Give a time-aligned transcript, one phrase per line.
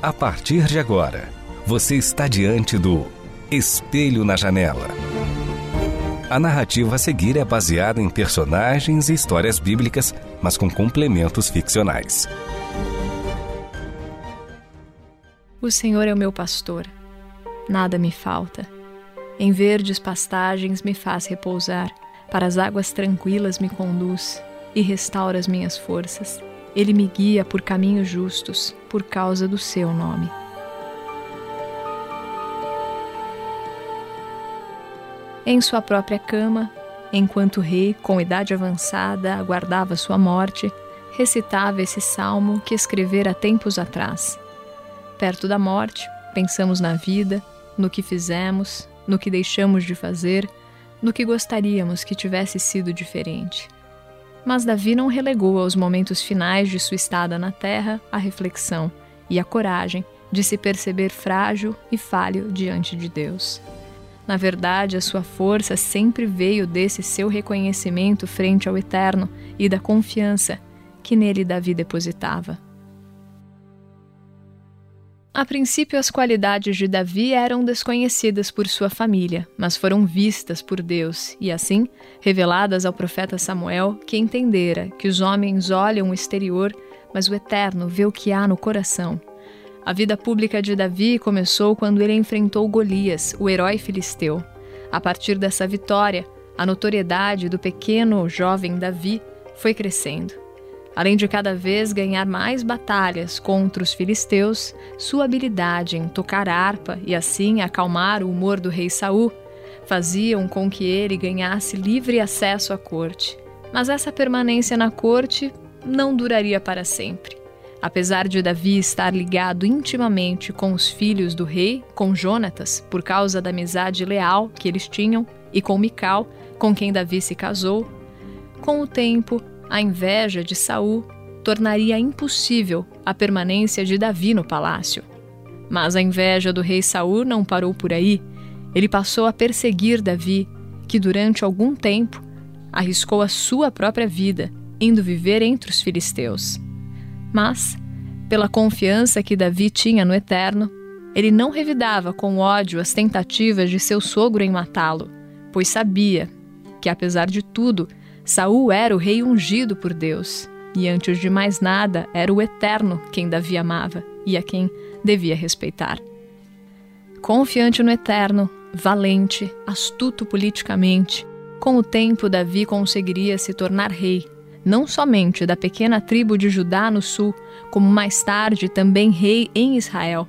[0.00, 1.28] A partir de agora,
[1.66, 3.08] você está diante do
[3.50, 4.86] Espelho na Janela.
[6.30, 12.28] A narrativa a seguir é baseada em personagens e histórias bíblicas, mas com complementos ficcionais.
[15.60, 16.86] O Senhor é o meu pastor,
[17.68, 18.68] nada me falta.
[19.36, 21.92] Em verdes pastagens me faz repousar,
[22.30, 24.40] para as águas tranquilas me conduz
[24.76, 26.40] e restaura as minhas forças.
[26.74, 30.30] Ele me guia por caminhos justos, por causa do seu nome.
[35.44, 36.70] Em sua própria cama,
[37.12, 40.70] enquanto o rei, com idade avançada, aguardava sua morte,
[41.16, 44.38] recitava esse salmo que escrevera tempos atrás.
[45.18, 47.42] Perto da morte, pensamos na vida,
[47.78, 50.48] no que fizemos, no que deixamos de fazer,
[51.02, 53.68] no que gostaríamos que tivesse sido diferente.
[54.48, 58.90] Mas Davi não relegou aos momentos finais de sua estada na terra a reflexão
[59.28, 63.60] e a coragem de se perceber frágil e falho diante de Deus.
[64.26, 69.78] Na verdade, a sua força sempre veio desse seu reconhecimento frente ao Eterno e da
[69.78, 70.58] confiança
[71.02, 72.58] que nele Davi depositava.
[75.32, 80.82] A princípio, as qualidades de Davi eram desconhecidas por sua família, mas foram vistas por
[80.82, 81.86] Deus e, assim,
[82.20, 86.74] reveladas ao profeta Samuel, que entendera que os homens olham o exterior,
[87.14, 89.20] mas o Eterno vê o que há no coração.
[89.84, 94.42] A vida pública de Davi começou quando ele enfrentou Golias, o herói filisteu.
[94.90, 99.22] A partir dessa vitória, a notoriedade do pequeno jovem Davi
[99.56, 100.47] foi crescendo.
[100.98, 106.98] Além de cada vez ganhar mais batalhas contra os filisteus, sua habilidade em tocar harpa
[107.06, 109.30] e assim acalmar o humor do rei Saul
[109.86, 113.38] faziam com que ele ganhasse livre acesso à corte.
[113.72, 115.52] Mas essa permanência na corte
[115.86, 117.38] não duraria para sempre.
[117.80, 123.40] Apesar de Davi estar ligado intimamente com os filhos do rei, com Jonatas, por causa
[123.40, 126.26] da amizade leal que eles tinham, e com Mical,
[126.58, 127.88] com quem Davi se casou,
[128.60, 131.04] com o tempo a inveja de Saul
[131.44, 135.02] tornaria impossível a permanência de Davi no palácio.
[135.70, 138.22] Mas a inveja do rei Saul não parou por aí.
[138.74, 140.48] Ele passou a perseguir Davi,
[140.86, 142.22] que durante algum tempo
[142.72, 146.58] arriscou a sua própria vida, indo viver entre os filisteus.
[147.32, 147.76] Mas,
[148.28, 150.70] pela confiança que Davi tinha no Eterno,
[151.14, 155.10] ele não revidava com ódio as tentativas de seu sogro em matá-lo,
[155.52, 156.28] pois sabia
[156.80, 157.88] que, apesar de tudo,
[158.28, 163.00] Saul era o rei ungido por Deus, e antes de mais nada, era o Eterno
[163.10, 164.70] quem Davi amava e a quem
[165.02, 165.98] devia respeitar.
[167.22, 171.26] Confiante no Eterno, valente, astuto politicamente,
[171.58, 174.26] com o tempo Davi conseguiria se tornar rei,
[174.62, 177.34] não somente da pequena tribo de Judá no sul,
[177.70, 180.28] como mais tarde também rei em Israel.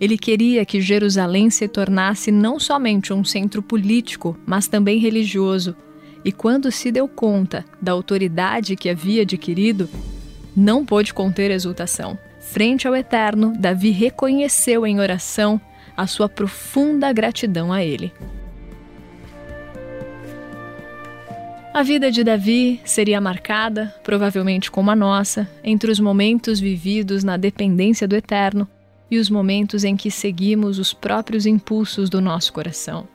[0.00, 5.74] Ele queria que Jerusalém se tornasse não somente um centro político, mas também religioso
[6.24, 9.88] e quando se deu conta da autoridade que havia adquirido,
[10.56, 12.18] não pôde conter exultação.
[12.40, 15.60] Frente ao Eterno, Davi reconheceu em oração
[15.96, 18.12] a sua profunda gratidão a ele.
[21.72, 27.38] A vida de Davi seria marcada, provavelmente como a nossa, entre os momentos vividos na
[27.38, 28.68] dependência do Eterno
[29.10, 33.08] e os momentos em que seguimos os próprios impulsos do nosso coração.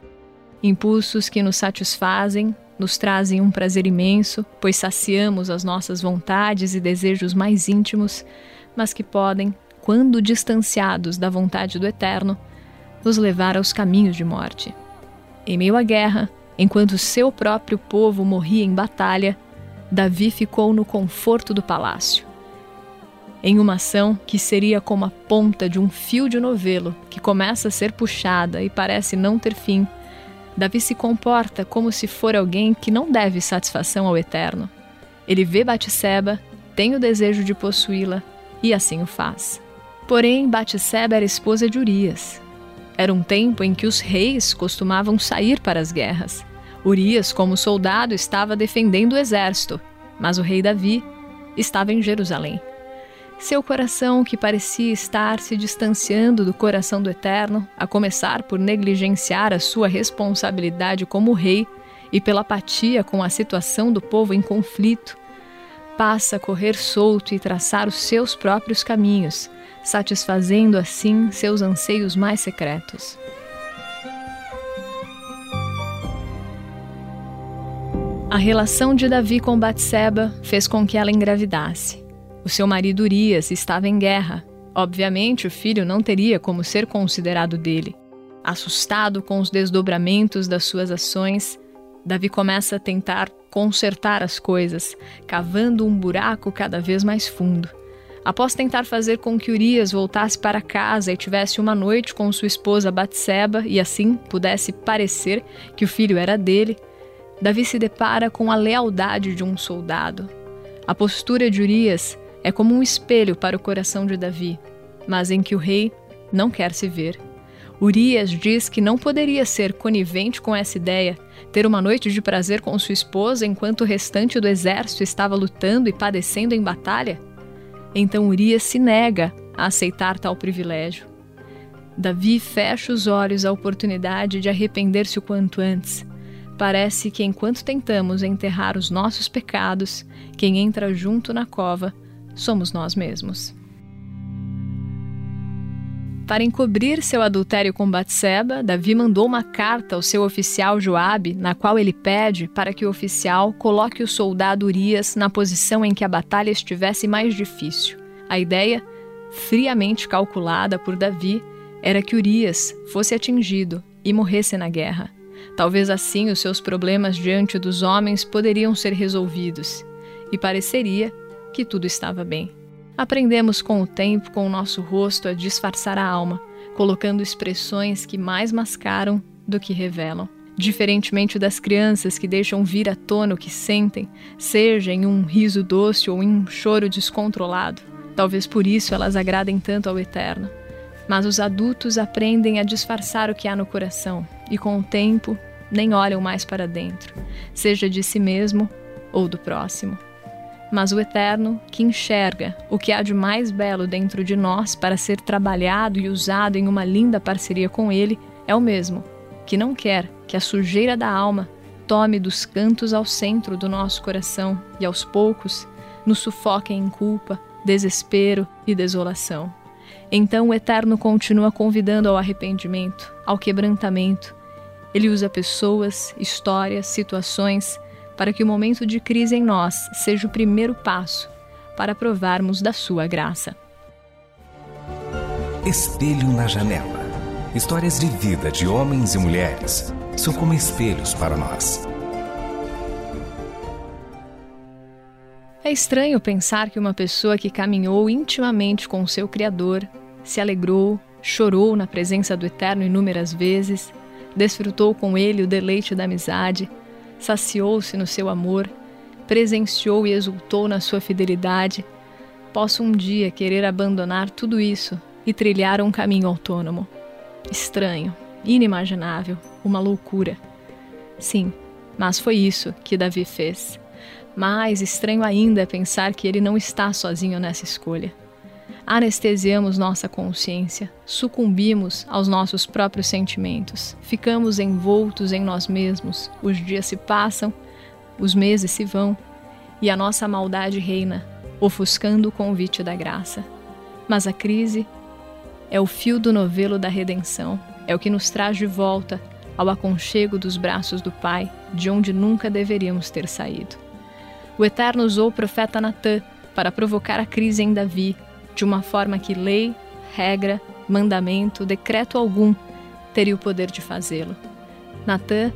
[0.64, 6.80] Impulsos que nos satisfazem nos trazem um prazer imenso, pois saciamos as nossas vontades e
[6.80, 8.26] desejos mais íntimos,
[8.76, 12.38] mas que podem, quando distanciados da vontade do Eterno,
[13.04, 14.74] nos levar aos caminhos de morte.
[15.46, 19.38] Em meio à guerra, enquanto seu próprio povo morria em batalha,
[19.90, 22.26] Davi ficou no conforto do palácio.
[23.42, 27.70] Em uma ação que seria como a ponta de um fio de novelo que começa
[27.70, 29.88] a ser puxada e parece não ter fim,
[30.58, 34.68] Davi se comporta como se for alguém que não deve satisfação ao Eterno.
[35.28, 36.40] Ele vê Batseba,
[36.76, 38.24] tem o desejo de possuí-la
[38.64, 39.62] e assim o faz.
[40.08, 42.42] Porém, Batseba era esposa de Urias.
[42.98, 46.44] Era um tempo em que os reis costumavam sair para as guerras.
[46.84, 49.80] Urias, como soldado, estava defendendo o exército,
[50.20, 51.04] mas o rei Davi
[51.56, 52.60] estava em Jerusalém.
[53.40, 59.54] Seu coração, que parecia estar se distanciando do coração do Eterno, a começar por negligenciar
[59.54, 61.68] a sua responsabilidade como rei
[62.12, 65.18] e pela apatia com a situação do povo em conflito,
[65.98, 69.50] passa a correr solto e traçar os seus próprios caminhos,
[69.84, 73.20] satisfazendo assim seus anseios mais secretos.
[78.30, 82.07] A relação de Davi com Batseba fez com que ela engravidasse.
[82.48, 84.42] O seu marido Urias estava em guerra.
[84.74, 87.94] Obviamente, o filho não teria como ser considerado dele.
[88.42, 91.60] Assustado com os desdobramentos das suas ações,
[92.06, 94.96] Davi começa a tentar consertar as coisas,
[95.28, 97.68] cavando um buraco cada vez mais fundo.
[98.24, 102.48] Após tentar fazer com que Urias voltasse para casa e tivesse uma noite com sua
[102.48, 105.44] esposa Batseba e assim pudesse parecer
[105.76, 106.78] que o filho era dele,
[107.42, 110.30] Davi se depara com a lealdade de um soldado.
[110.88, 112.18] A postura de Urias
[112.48, 114.58] é como um espelho para o coração de Davi,
[115.06, 115.92] mas em que o rei
[116.32, 117.20] não quer se ver.
[117.82, 121.18] Urias diz que não poderia ser conivente com essa ideia,
[121.52, 125.90] ter uma noite de prazer com sua esposa enquanto o restante do exército estava lutando
[125.90, 127.20] e padecendo em batalha.
[127.94, 131.06] Então Urias se nega a aceitar tal privilégio.
[131.98, 136.06] Davi fecha os olhos à oportunidade de arrepender-se o quanto antes.
[136.58, 140.06] Parece que enquanto tentamos enterrar os nossos pecados,
[140.38, 141.94] quem entra junto na cova
[142.38, 143.54] somos nós mesmos.
[146.28, 151.56] Para encobrir seu adultério com Batseba, Davi mandou uma carta ao seu oficial Joabe, na
[151.56, 156.04] qual ele pede para que o oficial coloque o soldado Urias na posição em que
[156.04, 157.98] a batalha estivesse mais difícil.
[158.28, 158.84] A ideia,
[159.32, 161.42] friamente calculada por Davi,
[161.82, 165.10] era que Urias fosse atingido e morresse na guerra.
[165.56, 169.86] Talvez assim os seus problemas diante dos homens poderiam ser resolvidos,
[170.30, 171.10] e pareceria
[171.58, 172.52] que tudo estava bem.
[172.96, 176.40] Aprendemos com o tempo, com o nosso rosto, a disfarçar a alma,
[176.76, 180.30] colocando expressões que mais mascaram do que revelam.
[180.56, 184.08] Diferentemente das crianças que deixam vir à tona o que sentem,
[184.38, 187.82] seja em um riso doce ou em um choro descontrolado.
[188.16, 190.48] Talvez por isso elas agradem tanto ao Eterno.
[191.08, 195.36] Mas os adultos aprendem a disfarçar o que há no coração e, com o tempo,
[195.72, 197.16] nem olham mais para dentro,
[197.52, 198.70] seja de si mesmo
[199.12, 199.98] ou do próximo
[200.72, 204.98] mas o Eterno, que enxerga o que há de mais belo dentro de nós para
[204.98, 209.04] ser trabalhado e usado em uma linda parceria com Ele, é o mesmo,
[209.46, 211.50] que não quer que a sujeira da alma
[211.88, 215.68] tome dos cantos ao centro do nosso coração e aos poucos
[216.06, 219.52] nos sufoque em culpa, desespero e desolação.
[220.12, 224.36] Então o Eterno continua convidando ao arrependimento, ao quebrantamento.
[224.94, 227.80] Ele usa pessoas, histórias, situações
[228.18, 231.30] para que o momento de crise em nós seja o primeiro passo
[231.78, 233.56] para provarmos da sua graça.
[235.66, 236.98] Espelho na janela.
[237.54, 241.88] Histórias de vida de homens e mulheres são como espelhos para nós.
[245.64, 249.88] É estranho pensar que uma pessoa que caminhou intimamente com seu Criador,
[250.24, 253.92] se alegrou, chorou na presença do Eterno inúmeras vezes,
[254.36, 256.70] desfrutou com ele o deleite da amizade,
[257.20, 258.70] saciou-se no seu amor,
[259.28, 261.86] presenciou e exultou na sua fidelidade,
[262.54, 266.88] posso um dia querer abandonar tudo isso e trilhar um caminho autônomo.
[267.52, 270.38] Estranho, inimaginável, uma loucura.
[271.20, 271.52] Sim,
[271.98, 273.80] mas foi isso que Davi fez.
[274.36, 278.14] Mais estranho ainda é pensar que ele não está sozinho nessa escolha
[278.88, 286.86] anestesiamos nossa consciência, sucumbimos aos nossos próprios sentimentos, ficamos envoltos em nós mesmos, os dias
[286.86, 287.54] se passam,
[288.18, 289.16] os meses se vão
[289.82, 291.26] e a nossa maldade reina,
[291.60, 293.44] ofuscando o convite da graça.
[294.08, 294.88] Mas a crise
[295.70, 299.22] é o fio do novelo da redenção, é o que nos traz de volta
[299.58, 303.76] ao aconchego dos braços do Pai, de onde nunca deveríamos ter saído.
[304.58, 306.22] O Eterno usou o profeta Natã
[306.56, 308.16] para provocar a crise em Davi
[308.58, 309.74] de uma forma que lei,
[310.16, 310.60] regra,
[310.90, 312.56] mandamento, decreto algum
[313.14, 314.36] teria o poder de fazê-lo.
[315.06, 315.54] Natan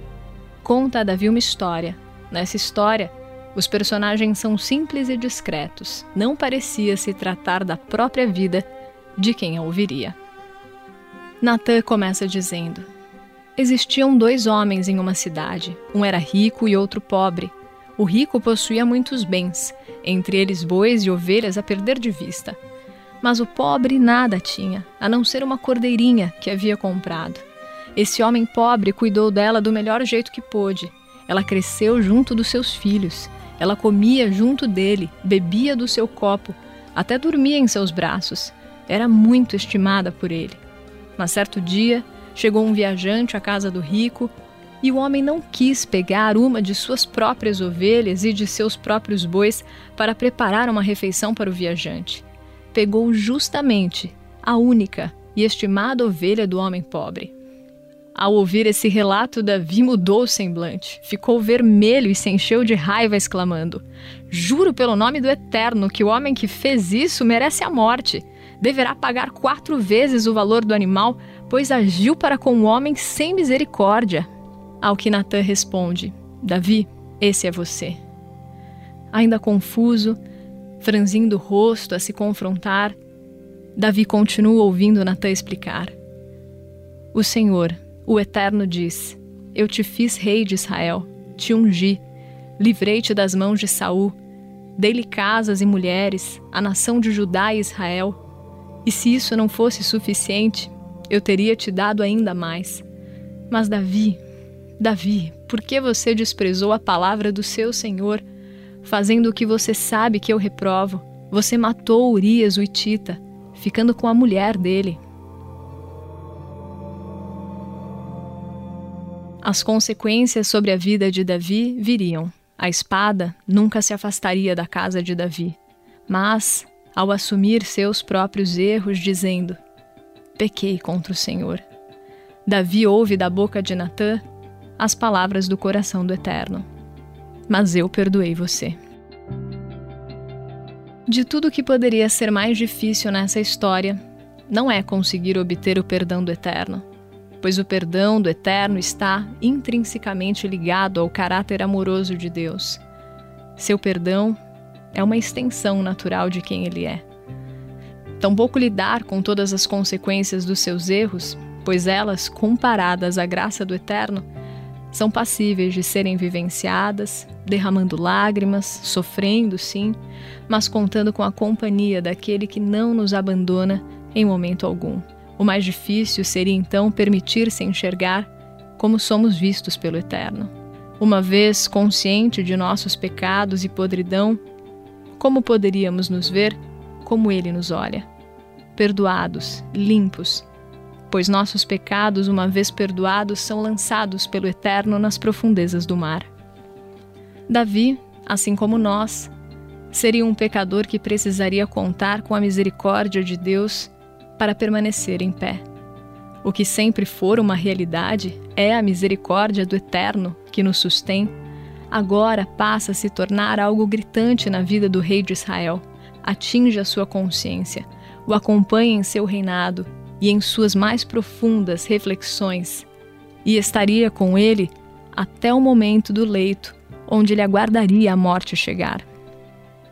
[0.63, 1.97] conta a Davi uma história.
[2.31, 3.11] Nessa história,
[3.55, 6.05] os personagens são simples e discretos.
[6.15, 8.63] Não parecia se tratar da própria vida
[9.17, 10.15] de quem a ouviria.
[11.41, 12.85] Natan começa dizendo:
[13.57, 15.75] Existiam dois homens em uma cidade.
[15.93, 17.51] Um era rico e outro pobre.
[17.97, 22.55] O rico possuía muitos bens, entre eles bois e ovelhas a perder de vista.
[23.21, 27.39] Mas o pobre nada tinha, a não ser uma cordeirinha que havia comprado.
[27.95, 30.91] Esse homem pobre cuidou dela do melhor jeito que pôde.
[31.27, 33.29] Ela cresceu junto dos seus filhos.
[33.59, 36.55] Ela comia junto dele, bebia do seu copo,
[36.95, 38.51] até dormia em seus braços.
[38.87, 40.57] Era muito estimada por ele.
[41.17, 44.29] Mas certo dia, chegou um viajante à casa do rico
[44.81, 49.25] e o homem não quis pegar uma de suas próprias ovelhas e de seus próprios
[49.25, 49.63] bois
[49.95, 52.25] para preparar uma refeição para o viajante.
[52.73, 57.33] Pegou justamente a única e estimada ovelha do homem pobre.
[58.13, 63.15] Ao ouvir esse relato, Davi mudou o semblante, ficou vermelho e se encheu de raiva,
[63.15, 63.81] exclamando:
[64.29, 68.23] Juro pelo nome do Eterno que o homem que fez isso merece a morte.
[68.61, 71.17] Deverá pagar quatro vezes o valor do animal,
[71.49, 74.27] pois agiu para com o homem sem misericórdia.
[74.81, 76.13] Ao que Natan responde:
[76.43, 76.87] Davi,
[77.19, 77.95] esse é você.
[79.11, 80.17] Ainda confuso,
[80.81, 82.95] franzindo o rosto a se confrontar,
[83.75, 85.87] Davi continua ouvindo Natan explicar.
[87.13, 87.73] O Senhor,
[88.05, 89.17] o Eterno, diz:
[89.55, 91.07] Eu te fiz rei de Israel,
[91.37, 91.99] te ungi,
[92.59, 94.11] livrei-te das mãos de Saul,
[94.77, 98.15] dei-lhe casas e mulheres, a nação de Judá e Israel.
[98.85, 100.69] E se isso não fosse suficiente,
[101.09, 102.83] eu teria te dado ainda mais.
[103.49, 104.17] Mas Davi,
[104.79, 108.23] Davi, por que você desprezou a palavra do seu Senhor,
[108.83, 111.01] fazendo o que você sabe que eu reprovo?
[111.31, 113.21] Você matou Urias, o Itita,
[113.53, 114.99] ficando com a mulher dele.
[119.41, 122.31] As consequências sobre a vida de Davi viriam.
[122.57, 125.57] A espada nunca se afastaria da casa de Davi.
[126.07, 129.57] Mas, ao assumir seus próprios erros, dizendo:
[130.37, 131.59] Pequei contra o Senhor.
[132.45, 134.21] Davi ouve da boca de Natã
[134.77, 136.65] as palavras do coração do Eterno.
[137.51, 138.77] Mas eu perdoei você.
[141.05, 144.01] De tudo que poderia ser mais difícil nessa história,
[144.49, 146.81] não é conseguir obter o perdão do Eterno,
[147.41, 152.79] pois o perdão do Eterno está intrinsecamente ligado ao caráter amoroso de Deus.
[153.57, 154.37] Seu perdão
[154.93, 157.03] é uma extensão natural de quem Ele é.
[158.21, 163.75] Tampouco lidar com todas as consequências dos seus erros, pois elas, comparadas à graça do
[163.75, 164.23] Eterno,
[164.91, 169.95] são passíveis de serem vivenciadas, derramando lágrimas, sofrendo, sim,
[170.49, 173.81] mas contando com a companhia daquele que não nos abandona
[174.13, 175.01] em momento algum.
[175.37, 178.29] O mais difícil seria então permitir-se enxergar
[178.77, 180.49] como somos vistos pelo Eterno.
[180.99, 184.37] Uma vez consciente de nossos pecados e podridão,
[185.17, 186.55] como poderíamos nos ver
[187.05, 188.05] como Ele nos olha?
[188.75, 190.45] Perdoados, limpos,
[191.11, 196.25] pois nossos pecados, uma vez perdoados, são lançados pelo Eterno nas profundezas do mar.
[197.49, 199.29] Davi, assim como nós,
[199.91, 203.91] seria um pecador que precisaria contar com a misericórdia de Deus
[204.39, 205.61] para permanecer em pé.
[206.45, 211.29] O que sempre for uma realidade é a misericórdia do Eterno que nos sustém.
[211.91, 215.81] Agora passa a se tornar algo gritante na vida do rei de Israel.
[216.23, 217.85] Atinge a sua consciência,
[218.25, 219.85] o acompanha em seu reinado
[220.21, 222.85] e em suas mais profundas reflexões,
[223.43, 224.69] e estaria com ele
[225.11, 226.75] até o momento do leito,
[227.07, 229.01] onde ele aguardaria a morte chegar.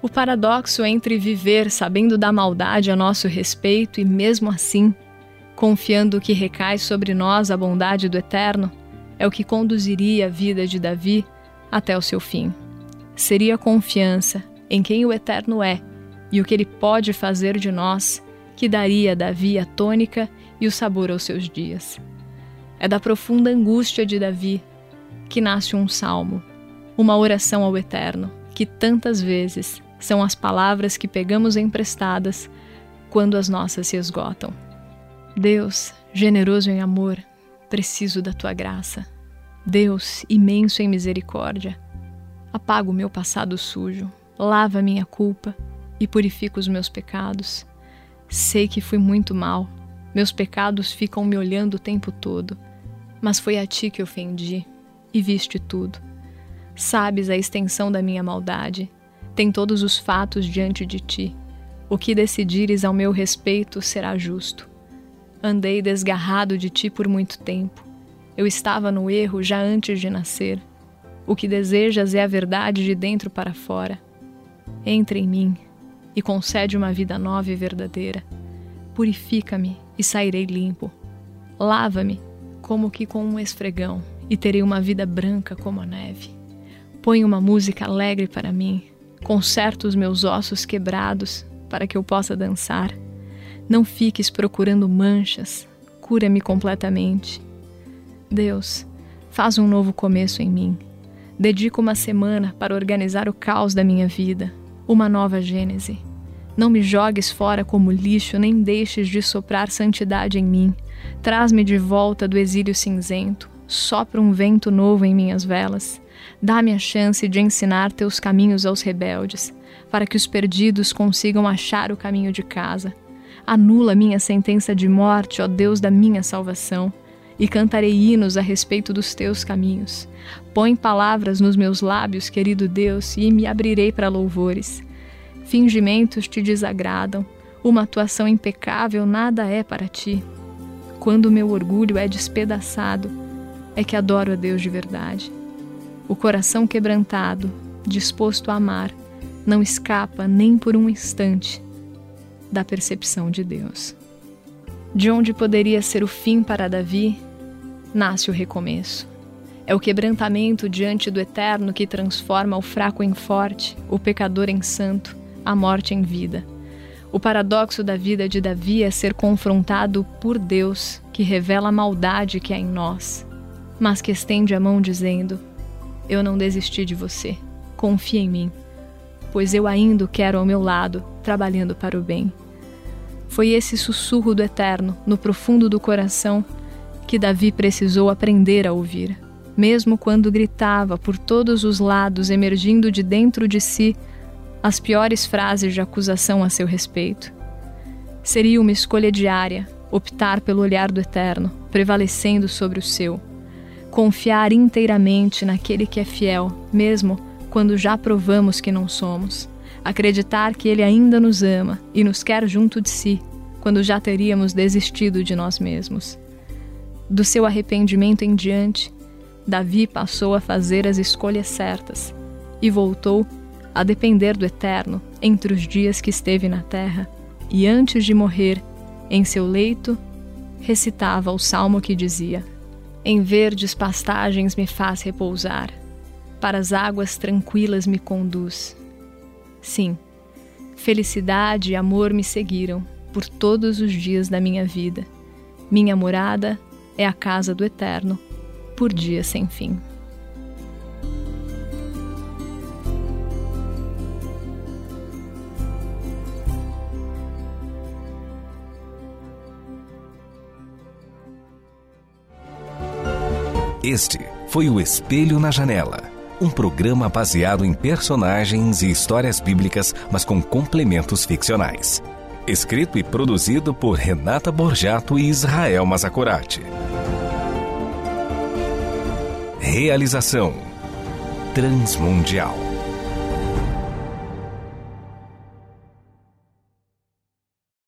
[0.02, 4.94] O paradoxo entre viver sabendo da maldade a nosso respeito e, mesmo assim,
[5.56, 8.72] confiando que recai sobre nós a bondade do Eterno,
[9.18, 11.26] é o que conduziria a vida de Davi
[11.70, 12.54] até o seu fim.
[13.14, 15.82] Seria a confiança em quem o Eterno é
[16.32, 18.24] e o que ele pode fazer de nós
[18.60, 21.98] que daria Davi a tônica e o sabor aos seus dias.
[22.78, 24.62] É da profunda angústia de Davi
[25.30, 26.44] que nasce um salmo,
[26.98, 32.50] uma oração ao Eterno, que tantas vezes são as palavras que pegamos emprestadas
[33.10, 34.54] quando as nossas se esgotam.
[35.38, 37.18] Deus, generoso em amor,
[37.70, 39.08] preciso da tua graça.
[39.66, 41.80] Deus, imenso em misericórdia,
[42.52, 45.56] apaga o meu passado sujo, lava minha culpa
[45.98, 47.69] e purifica os meus pecados.
[48.30, 49.68] Sei que fui muito mal.
[50.14, 52.56] Meus pecados ficam me olhando o tempo todo.
[53.20, 54.66] Mas foi a ti que ofendi
[55.12, 56.00] e viste tudo.
[56.76, 58.90] Sabes a extensão da minha maldade.
[59.36, 61.36] Tem todos os fatos diante de ti.
[61.90, 64.70] O que decidires ao meu respeito será justo.
[65.42, 67.84] Andei desgarrado de ti por muito tempo.
[68.38, 70.62] Eu estava no erro já antes de nascer.
[71.26, 74.00] O que desejas é a verdade de dentro para fora.
[74.86, 75.58] Entra em mim
[76.16, 78.24] e concede uma vida nova e verdadeira.
[78.94, 80.92] Purifica-me e sairei limpo.
[81.60, 82.22] Lava-me
[82.62, 86.30] como que com um esfregão e terei uma vida branca como a neve.
[87.02, 88.84] Põe uma música alegre para mim,
[89.24, 92.94] conserta os meus ossos quebrados para que eu possa dançar.
[93.68, 95.68] Não fiques procurando manchas,
[96.02, 97.42] cura-me completamente.
[98.30, 98.86] Deus,
[99.32, 100.78] faz um novo começo em mim.
[101.40, 104.54] Dedico uma semana para organizar o caos da minha vida,
[104.90, 106.00] uma nova gênese.
[106.58, 110.74] Não me jogues fora como lixo, nem deixes de soprar santidade em mim.
[111.22, 116.02] Traz-me de volta do exílio cinzento, sopra um vento novo em minhas velas.
[116.42, 119.54] Dá-me a chance de ensinar teus caminhos aos rebeldes,
[119.92, 122.92] para que os perdidos consigam achar o caminho de casa.
[123.46, 126.92] Anula minha sentença de morte, ó Deus da minha salvação,
[127.40, 130.08] e cantarei hinos a respeito dos teus caminhos.
[130.54, 134.84] Põe palavras nos meus lábios, querido Deus, e me abrirei para louvores.
[135.46, 137.26] Fingimentos te desagradam,
[137.64, 140.24] uma atuação impecável nada é para ti.
[141.00, 143.10] Quando meu orgulho é despedaçado,
[143.76, 145.32] é que adoro a Deus de verdade.
[146.08, 147.50] O coração quebrantado,
[147.88, 148.94] disposto a amar,
[149.46, 151.64] não escapa nem por um instante
[152.52, 153.96] da percepção de Deus.
[154.94, 157.20] De onde poderia ser o fim para Davi,
[157.94, 159.08] nasce o recomeço.
[159.66, 164.62] É o quebrantamento diante do eterno que transforma o fraco em forte, o pecador em
[164.62, 165.16] santo,
[165.46, 166.44] a morte em vida.
[167.12, 172.40] O paradoxo da vida de Davi é ser confrontado por Deus, que revela a maldade
[172.40, 173.26] que há em nós,
[173.80, 175.40] mas que estende a mão dizendo:
[176.08, 177.38] Eu não desisti de você,
[177.76, 178.52] confia em mim,
[179.32, 182.32] pois eu ainda o quero ao meu lado, trabalhando para o bem.
[183.28, 186.44] Foi esse sussurro do eterno, no profundo do coração,
[187.10, 189.18] que Davi precisou aprender a ouvir
[189.60, 193.94] mesmo quando gritava por todos os lados, emergindo de dentro de si
[194.64, 197.34] as piores frases de acusação a seu respeito.
[198.24, 203.20] Seria uma escolha diária optar pelo olhar do Eterno, prevalecendo sobre o seu.
[203.92, 209.50] Confiar inteiramente naquele que é fiel, mesmo quando já provamos que não somos.
[209.84, 213.20] Acreditar que ele ainda nos ama e nos quer junto de si,
[213.60, 216.18] quando já teríamos desistido de nós mesmos.
[217.10, 218.94] Do seu arrependimento em diante,
[219.48, 222.14] Davi passou a fazer as escolhas certas
[222.62, 223.26] e voltou
[223.74, 227.10] a depender do Eterno entre os dias que esteve na terra,
[227.50, 228.62] e antes de morrer,
[229.10, 229.98] em seu leito,
[230.62, 232.46] recitava o salmo que dizia:
[233.04, 235.72] Em verdes pastagens me faz repousar,
[236.40, 238.78] para as águas tranquilas me conduz.
[239.62, 239.98] Sim,
[240.76, 245.06] felicidade e amor me seguiram por todos os dias da minha vida.
[245.72, 246.60] Minha morada
[247.00, 248.20] é a casa do Eterno
[248.76, 249.80] por dia sem fim.
[263.82, 266.04] Este foi o Espelho na Janela,
[266.42, 272.04] um programa baseado em personagens e histórias bíblicas, mas com complementos ficcionais.
[272.50, 276.64] Escrito e produzido por Renata Borjato e Israel Mazacorati.
[279.60, 280.56] Realização
[281.54, 282.69] Transmundial.